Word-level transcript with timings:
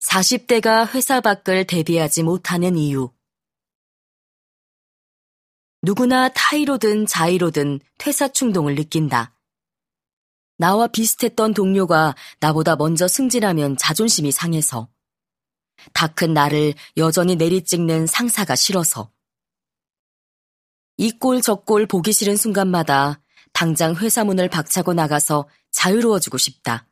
40대가 0.00 0.88
회사 0.94 1.20
밖을 1.20 1.66
대비하지 1.66 2.22
못하는 2.22 2.76
이유. 2.78 3.10
누구나 5.82 6.30
타이로든 6.30 7.04
자이로든 7.04 7.80
퇴사 7.98 8.28
충동을 8.28 8.74
느낀다. 8.76 9.36
나와 10.56 10.86
비슷했던 10.86 11.52
동료가 11.52 12.14
나보다 12.40 12.76
먼저 12.76 13.06
승진하면 13.06 13.76
자존심이 13.76 14.32
상해서. 14.32 14.88
다 15.92 16.06
큰 16.06 16.32
나를 16.32 16.72
여전히 16.96 17.36
내리찍는 17.36 18.06
상사가 18.06 18.56
싫어서. 18.56 19.12
이 20.96 21.10
꼴 21.18 21.42
저 21.42 21.56
꼴 21.56 21.86
보기 21.86 22.14
싫은 22.14 22.36
순간마다 22.36 23.20
당장 23.52 23.94
회사 23.96 24.24
문을 24.24 24.48
박차고 24.48 24.94
나가서 24.94 25.46
자유로워지고 25.72 26.38
싶다. 26.38 26.88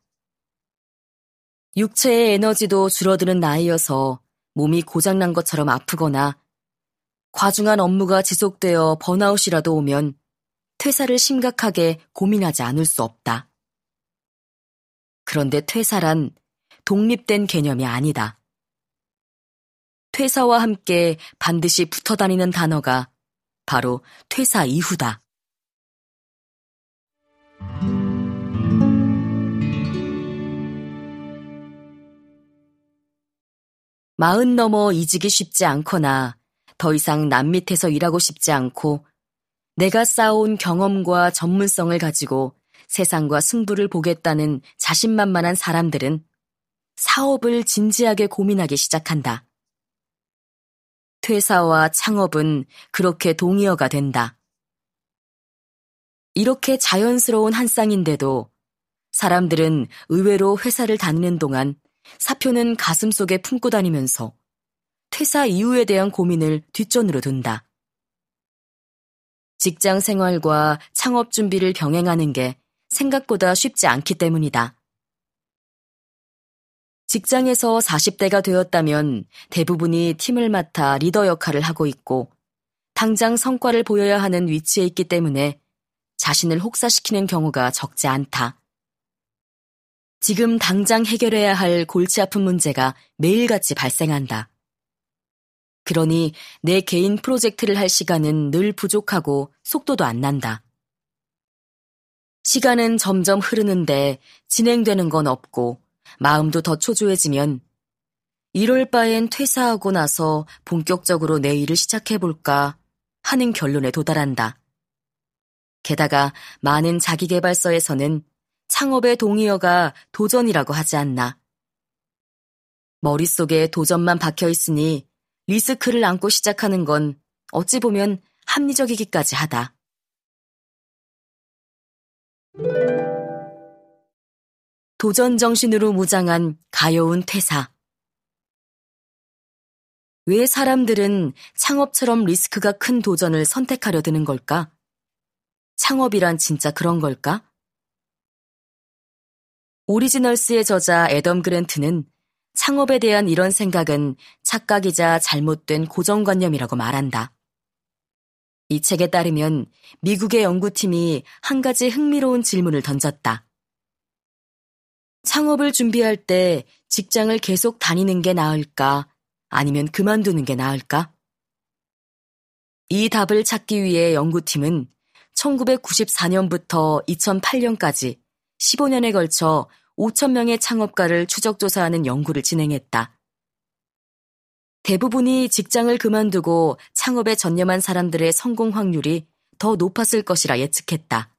육체의 1.77 2.35
에너지도 2.35 2.89
줄어드는 2.89 3.41
나이여서 3.41 4.21
몸이 4.55 4.83
고장난 4.83 5.33
것처럼 5.33 5.69
아프거나 5.69 6.39
과중한 7.33 7.81
업무가 7.81 8.21
지속되어 8.21 8.99
번아웃이라도 9.01 9.75
오면 9.75 10.19
퇴사를 10.79 11.19
심각하게 11.19 12.01
고민하지 12.13 12.63
않을 12.63 12.85
수 12.85 13.03
없다. 13.03 13.49
그런데 15.25 15.63
퇴사란 15.63 16.35
독립된 16.85 17.47
개념이 17.47 17.87
아니다. 17.87 18.39
퇴사와 20.13 20.61
함께 20.61 21.17
반드시 21.39 21.87
붙어 21.87 22.17
다니는 22.17 22.51
단어가 22.51 23.09
바로 23.65 24.05
퇴사 24.29 24.67
이후다. 24.67 25.23
마흔 34.23 34.55
넘어 34.55 34.93
이직이 34.93 35.29
쉽지 35.29 35.65
않거나 35.65 36.37
더 36.79 36.95
이상 36.95 37.29
남 37.29 37.51
밑에서 37.51 37.89
일하고 37.89 38.21
싶지 38.21 38.53
않고 38.53 39.05
내가 39.75 40.05
쌓아온 40.05 40.57
경험과 40.57 41.33
전문성을 41.33 41.99
가지고 41.99 42.55
세상과 42.87 43.41
승부를 43.41 43.89
보겠다는 43.89 44.61
자신만만한 44.79 45.57
사람들은 45.57 46.25
사업을 46.95 47.65
진지하게 47.65 48.29
고민하기 48.29 48.77
시작한다. 48.77 49.45
퇴사와 51.23 51.89
창업은 51.89 52.67
그렇게 52.93 53.33
동의어가 53.33 53.89
된다. 53.89 54.39
이렇게 56.35 56.79
자연스러운 56.79 57.55
한 57.55 57.67
쌍인데도 57.67 58.49
사람들은 59.11 59.89
의외로 60.11 60.57
회사를 60.57 60.97
다니는 60.97 61.41
동안 61.41 61.75
사표는 62.19 62.77
가슴 62.77 63.11
속에 63.11 63.39
품고 63.39 63.71
다니면서 63.71 64.35
퇴사 65.11 65.47
이후에 65.47 65.85
대한 65.85 66.11
고민을 66.11 66.63
뒷전으로 66.73 67.21
둔다. 67.21 67.65
직장 69.59 70.01
생활과 70.01 70.81
창업 70.93 71.31
준비를 71.31 71.73
병행하는 71.73 72.33
게 72.33 72.57
생각보다 72.89 73.55
쉽지 73.55 73.87
않기 73.87 74.15
때문이다. 74.15 74.75
직장에서 77.07 77.79
40대가 77.79 78.43
되었다면 78.43 79.27
대부분이 79.51 80.15
팀을 80.19 80.49
맡아 80.49 80.97
리더 80.97 81.27
역할을 81.27 81.61
하고 81.61 81.87
있고 81.87 82.31
당장 82.95 83.37
성과를 83.37 83.83
보여야 83.83 84.23
하는 84.23 84.49
위치에 84.49 84.87
있기 84.87 85.05
때문에 85.05 85.61
자신을 86.17 86.59
혹사시키는 86.61 87.27
경우가 87.27 87.71
적지 87.71 88.07
않다. 88.07 88.62
지금 90.23 90.57
당장 90.57 91.05
해결해야 91.05 91.53
할 91.53 91.85
골치 91.85 92.21
아픈 92.23 92.43
문제가 92.43 92.95
매일같이 93.17 93.75
발생한다. 93.75 94.49
그러니 95.83 96.33
내 96.63 96.81
개인 96.81 97.17
프로젝트를 97.17 97.77
할 97.77 97.89
시간은 97.89 98.53
늘 98.53 98.73
부족하고 98.73 99.53
속도도 99.65 100.05
안 100.05 100.21
난다. 100.21 100.63
시간은 102.45 102.99
점점 102.99 103.41
흐르는데 103.41 104.21
진행되는 104.47 105.09
건 105.09 105.27
없고 105.27 105.83
마음도 106.21 106.63
더 106.63 106.77
초조해지면 106.77 107.61
이럴 108.53 108.89
바엔 108.89 109.29
퇴사하고 109.29 109.91
나서 109.91 110.47
본격적으로 110.65 111.41
내 111.41 111.57
일을 111.57 111.75
시작해볼까 111.75 112.79
하는 113.25 113.53
결론에 113.53 113.91
도달한다. 113.91 114.57
게다가 115.83 116.33
많은 116.61 117.01
자기개발서에서는 117.01 118.23
창업의 118.73 119.17
동의어가 119.17 119.93
도전이라고 120.13 120.73
하지 120.73 120.97
않나. 120.97 121.39
머릿속에 123.03 123.67
도전만 123.67 124.19
박혀 124.19 124.49
있으니 124.49 125.07
리스크를 125.47 126.03
안고 126.03 126.31
시작하는 126.31 126.87
건 126.87 127.21
어찌 127.53 127.81
보면 127.81 128.23
합리적이기까지 128.47 129.35
하다. 129.35 129.75
도전 134.97 135.37
정신으로 135.37 135.93
무장한 135.93 136.59
가여운 136.71 137.23
퇴사. 137.27 137.71
왜 140.25 140.47
사람들은 140.47 141.35
창업처럼 141.57 142.25
리스크가 142.25 142.73
큰 142.73 143.03
도전을 143.03 143.45
선택하려 143.45 144.01
드는 144.01 144.25
걸까? 144.25 144.73
창업이란 145.77 146.39
진짜 146.39 146.71
그런 146.71 147.01
걸까? 147.01 147.52
오리지널스의 149.93 150.65
저자 150.65 151.07
애덤 151.11 151.43
그랜트는 151.43 152.07
창업에 152.55 152.99
대한 152.99 153.29
이런 153.29 153.51
생각은 153.51 154.17
착각이자 154.43 155.19
잘못된 155.19 155.87
고정관념이라고 155.87 156.77
말한다. 156.77 157.35
이 158.71 158.81
책에 158.81 159.09
따르면 159.09 159.67
미국의 160.01 160.45
연구팀이 160.45 161.25
한 161.43 161.61
가지 161.61 161.91
흥미로운 161.91 162.43
질문을 162.43 162.81
던졌다. 162.81 163.47
창업을 165.25 165.73
준비할 165.73 166.17
때 166.17 166.65
직장을 166.89 167.37
계속 167.41 167.79
다니는 167.79 168.23
게 168.23 168.33
나을까? 168.33 169.09
아니면 169.51 169.87
그만두는 169.89 170.47
게 170.47 170.55
나을까? 170.55 171.13
이 172.89 173.11
답을 173.11 173.45
찾기 173.45 173.83
위해 173.83 174.15
연구팀은 174.15 174.87
1994년부터 175.37 177.07
2008년까지 177.07 178.23
15년에 178.59 179.13
걸쳐 179.13 179.69
5천 179.97 180.33
명의 180.33 180.59
창업가를 180.59 181.27
추적조사하는 181.27 182.07
연구를 182.07 182.43
진행했다. 182.43 183.19
대부분이 184.83 185.49
직장을 185.49 185.97
그만두고 185.99 186.77
창업에 186.93 187.35
전념한 187.37 187.81
사람들의 187.81 188.33
성공 188.33 188.71
확률이 188.71 189.29
더 189.59 189.77
높았을 189.77 190.23
것이라 190.23 190.59
예측했다. 190.59 191.33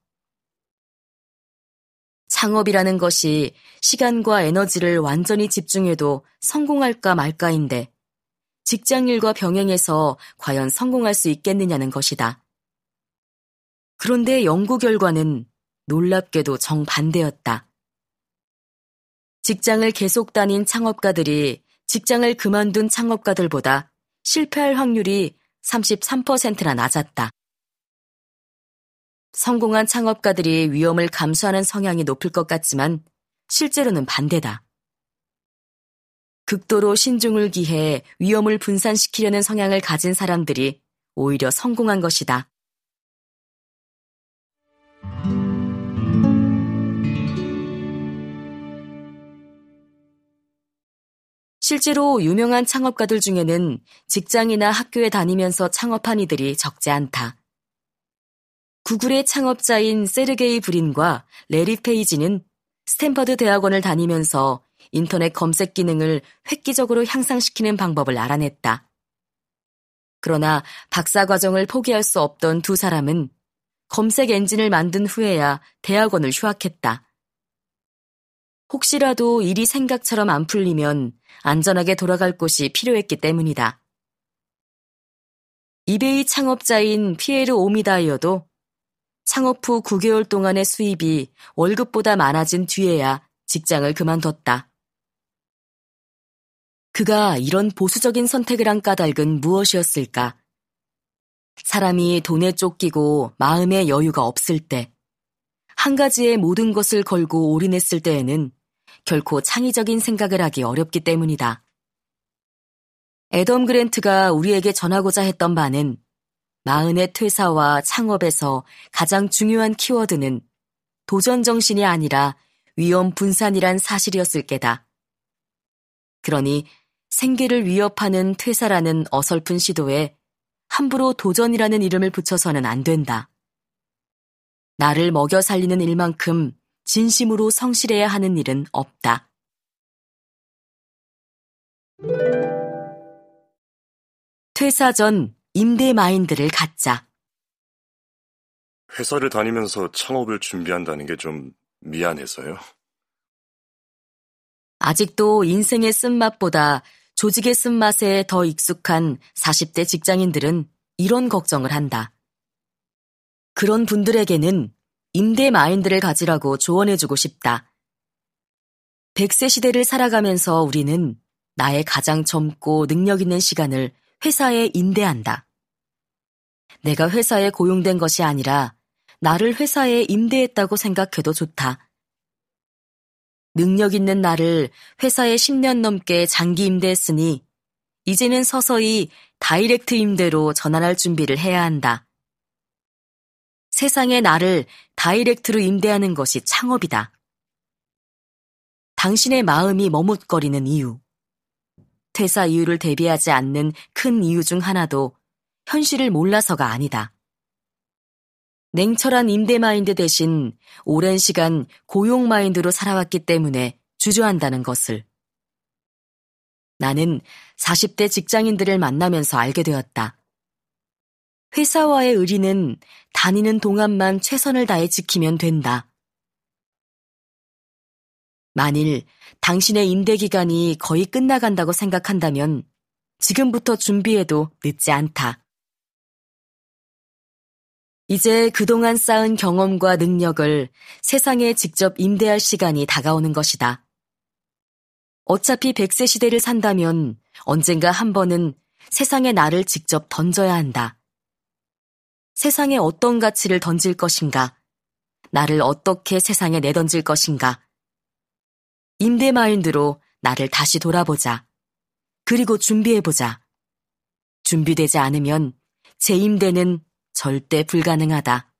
창업이라는 2.30 2.98
것이 2.98 3.54
시간과 3.82 4.44
에너지를 4.44 4.98
완전히 4.98 5.50
집중해도 5.50 6.26
성공할까 6.42 7.16
말까인데 7.16 7.92
직장 8.64 9.08
일과 9.08 9.34
병행해서 9.34 10.18
과연 10.38 10.70
성공할 10.70 11.14
수 11.14 11.30
있겠느냐는 11.30 11.90
것이다. 11.90 12.44
그런데 13.98 14.46
연구 14.46 14.78
결과는 14.78 15.46
놀랍게도 15.86 16.58
정반대였다. 16.58 17.68
직장을 19.44 19.92
계속 19.92 20.32
다닌 20.32 20.66
창업가들이 20.66 21.62
직장을 21.86 22.34
그만둔 22.36 22.88
창업가들보다 22.88 23.92
실패할 24.24 24.76
확률이 24.76 25.38
33%나 25.66 26.74
낮았다. 26.74 27.30
성공한 29.34 29.86
창업가들이 29.86 30.72
위험을 30.72 31.10
감수하는 31.10 31.64
성향이 31.64 32.06
높을 32.06 32.30
것 32.30 32.48
같지만 32.48 33.04
실제로는 33.50 34.06
반대다. 34.06 34.64
극도로 36.46 36.96
신중을 36.96 37.52
기해 37.52 38.02
위험을 38.20 38.58
분산시키려는 38.58 39.42
성향을 39.42 39.82
가진 39.82 40.14
사람들이 40.14 40.82
오히려 41.16 41.52
성공한 41.52 42.00
것이다. 42.00 42.50
실제로 51.64 52.22
유명한 52.22 52.66
창업가들 52.66 53.22
중에는 53.22 53.80
직장이나 54.10 54.70
학교에 54.70 55.10
다니면서 55.10 55.70
창업한 55.70 56.20
이들이 56.20 56.58
적지 56.58 56.90
않다. 56.90 57.38
구글의 58.84 59.26
창업자인 59.26 60.06
세르게이 60.06 60.60
브린과 60.60 61.26
레리 61.48 61.78
페이지는 61.78 62.44
스탠퍼드 62.86 63.38
대학원을 63.38 63.80
다니면서 63.80 64.66
인터넷 64.92 65.30
검색 65.30 65.74
기능을 65.74 66.20
획기적으로 66.52 67.06
향상시키는 67.06 67.78
방법을 67.78 68.18
알아냈다. 68.18 68.90
그러나 70.20 70.64
박사 70.90 71.26
과정을 71.26 71.66
포기할 71.66 72.04
수 72.04 72.20
없던 72.20 72.62
두 72.62 72.76
사람은 72.76 73.30
검색 73.88 74.32
엔진을 74.32 74.70
만든 74.70 75.06
후에야 75.06 75.62
대학원을 75.82 76.32
휴학했다. 76.32 77.08
혹시라도 78.74 79.44
일이 79.44 79.68
생각처럼 79.68 80.30
안 80.30 80.48
풀리면 80.48 81.14
안전하게 81.44 81.96
돌아갈 81.96 82.38
곳이 82.38 82.70
필요했기 82.70 83.18
때문이다. 83.18 83.80
이베이 85.86 86.26
창업자인 86.26 87.16
피에르 87.16 87.54
오미다이어도 87.54 88.48
창업 89.26 89.68
후 89.68 89.82
9개월 89.82 90.28
동안의 90.28 90.66
수입이 90.66 91.32
월급보다 91.56 92.16
많아진 92.16 92.66
뒤에야 92.66 93.28
직장을 93.46 93.94
그만뒀다. 93.94 94.70
그가 96.94 97.38
이런 97.38 97.70
보수적인 97.72 98.28
선택을 98.28 98.68
한 98.68 98.82
까닭은 98.82 99.42
무엇이었을까? 99.42 100.38
사람이 101.64 102.22
돈에 102.22 102.52
쫓기고 102.54 103.34
마음의 103.38 103.90
여유가 103.90 104.24
없을 104.24 104.60
때, 104.60 104.92
한 105.76 105.96
가지의 105.96 106.38
모든 106.38 106.72
것을 106.72 107.04
걸고 107.04 107.52
올인했을 107.54 108.00
때에는 108.00 108.52
결코 109.06 109.42
창의적인 109.42 110.00
생각을 110.00 110.42
하기 110.42 110.64
어렵기 110.64 111.02
때문이다. 111.02 111.64
애덤 113.34 113.66
그랜트가 113.66 114.32
우리에게 114.32 114.72
전하고자 114.72 115.24
했던 115.24 115.56
바는 115.56 115.98
마흔의 116.66 117.14
퇴사와 117.14 117.82
창업에서 117.82 118.64
가장 118.92 119.30
중요한 119.30 119.74
키워드는 119.74 120.42
도전 121.06 121.44
정신이 121.44 121.84
아니라 121.84 122.36
위험 122.76 123.12
분산이란 123.14 123.78
사실이었을 123.78 124.44
게다. 124.44 124.88
그러니 126.22 126.66
생계를 127.10 127.66
위협하는 127.66 128.34
퇴사라는 128.36 129.06
어설픈 129.12 129.60
시도에 129.60 130.16
함부로 130.70 131.14
도전이라는 131.14 131.82
이름을 131.84 132.10
붙여서는 132.10 132.66
안 132.66 132.84
된다. 132.84 133.30
나를 134.78 135.12
먹여 135.12 135.42
살리는 135.42 135.82
일만큼 135.82 136.54
진심으로 136.86 137.50
성실해야 137.50 138.08
하는 138.08 138.38
일은 138.38 138.66
없다. 138.72 139.30
퇴사 144.54 144.92
전 144.92 145.36
임대 145.54 145.94
마인드를 145.94 146.50
갖자. 146.50 147.08
회사를 148.98 149.30
다니면서 149.30 149.92
창업을 149.92 150.40
준비한다는 150.40 151.06
게 151.06 151.16
좀 151.16 151.52
미안해서요. 151.80 152.58
아직도 154.80 155.44
인생의 155.44 155.94
쓴맛보다 155.94 156.84
조직의 157.16 157.56
쓴맛에 157.56 158.26
더 158.28 158.46
익숙한 158.46 159.18
40대 159.36 159.88
직장인들은 159.88 160.70
이런 160.98 161.30
걱정을 161.30 161.72
한다. 161.72 162.12
그런 163.54 163.86
분들에게는 163.86 164.74
임대 165.14 165.52
마인드를 165.52 166.00
가지라고 166.00 166.58
조언해주고 166.58 167.16
싶다. 167.16 167.72
100세 169.14 169.48
시대를 169.48 169.84
살아가면서 169.84 170.64
우리는 170.64 171.16
나의 171.56 171.84
가장 171.84 172.26
젊고 172.26 172.88
능력 172.88 173.22
있는 173.22 173.40
시간을 173.40 173.92
회사에 174.26 174.72
임대한다. 174.74 175.48
내가 176.82 177.10
회사에 177.10 177.52
고용된 177.52 178.00
것이 178.00 178.24
아니라 178.24 178.76
나를 179.20 179.56
회사에 179.56 180.02
임대했다고 180.02 180.76
생각해도 180.76 181.32
좋다. 181.32 181.90
능력 183.54 183.94
있는 183.94 184.20
나를 184.20 184.70
회사에 185.04 185.36
10년 185.36 185.82
넘게 185.82 186.26
장기 186.26 186.66
임대했으니 186.66 187.46
이제는 188.06 188.44
서서히 188.44 189.10
다이렉트 189.40 189.94
임대로 189.94 190.54
전환할 190.54 190.98
준비를 190.98 191.38
해야 191.38 191.62
한다. 191.62 192.08
세상에 193.84 194.22
나를 194.22 194.66
다이렉트로 194.96 195.60
임대하는 195.60 196.14
것이 196.14 196.40
창업이다. 196.40 197.12
당신의 198.96 199.44
마음이 199.44 199.90
머뭇거리는 199.90 200.66
이유. 200.68 201.02
퇴사 202.14 202.46
이유를 202.46 202.80
대비하지 202.80 203.32
않는 203.32 203.74
큰 203.92 204.24
이유 204.24 204.42
중 204.42 204.60
하나도 204.60 205.18
현실을 205.68 206.12
몰라서가 206.12 206.68
아니다. 206.68 207.12
냉철한 208.72 209.28
임대 209.28 209.60
마인드 209.60 209.96
대신 209.96 210.58
오랜 210.86 211.18
시간 211.18 211.66
고용 211.86 212.30
마인드로 212.30 212.72
살아왔기 212.72 213.26
때문에 213.26 213.78
주저한다는 213.98 214.64
것을. 214.64 215.04
나는 216.80 217.20
40대 217.58 218.10
직장인들을 218.10 218.78
만나면서 218.78 219.38
알게 219.40 219.64
되었다. 219.64 220.16
회사와의 221.56 222.14
의리는 222.14 222.78
다니는 223.14 223.60
동안만 223.60 224.22
최선을 224.22 224.66
다해 224.66 224.88
지키면 224.88 225.38
된다. 225.38 225.88
만일 228.54 229.04
당신의 229.42 229.90
임대 229.90 230.16
기간이 230.16 230.78
거의 230.80 231.06
끝나간다고 231.06 231.72
생각한다면 231.72 232.64
지금부터 233.20 233.76
준비해도 233.76 234.52
늦지 234.64 234.92
않다. 234.92 235.44
이제 238.08 238.50
그동안 238.50 238.98
쌓은 238.98 239.36
경험과 239.36 239.96
능력을 239.96 240.70
세상에 241.02 241.54
직접 241.54 241.96
임대할 241.98 242.40
시간이 242.40 242.86
다가오는 242.86 243.34
것이다. 243.34 243.86
어차피 245.26 245.72
100세 245.72 246.06
시대를 246.06 246.40
산다면 246.40 247.18
언젠가 247.46 247.92
한 247.92 248.12
번은 248.12 248.56
세상에 248.90 249.32
나를 249.32 249.64
직접 249.64 250.08
던져야 250.10 250.54
한다. 250.54 250.98
세상에 252.36 252.78
어떤 252.78 253.20
가치를 253.20 253.60
던질 253.60 253.94
것인가? 253.94 254.58
나를 255.32 255.62
어떻게 255.62 256.20
세상에 256.20 256.60
내던질 256.60 257.02
것인가? 257.04 257.66
임대 259.00 259.32
마인드로 259.32 260.02
나를 260.22 260.48
다시 260.50 260.80
돌아보자. 260.80 261.46
그리고 262.26 262.58
준비해보자. 262.58 263.42
준비되지 264.44 264.98
않으면 264.98 265.54
재 265.98 266.16
임대는 266.16 266.84
절대 267.14 267.64
불가능하다. 267.64 268.53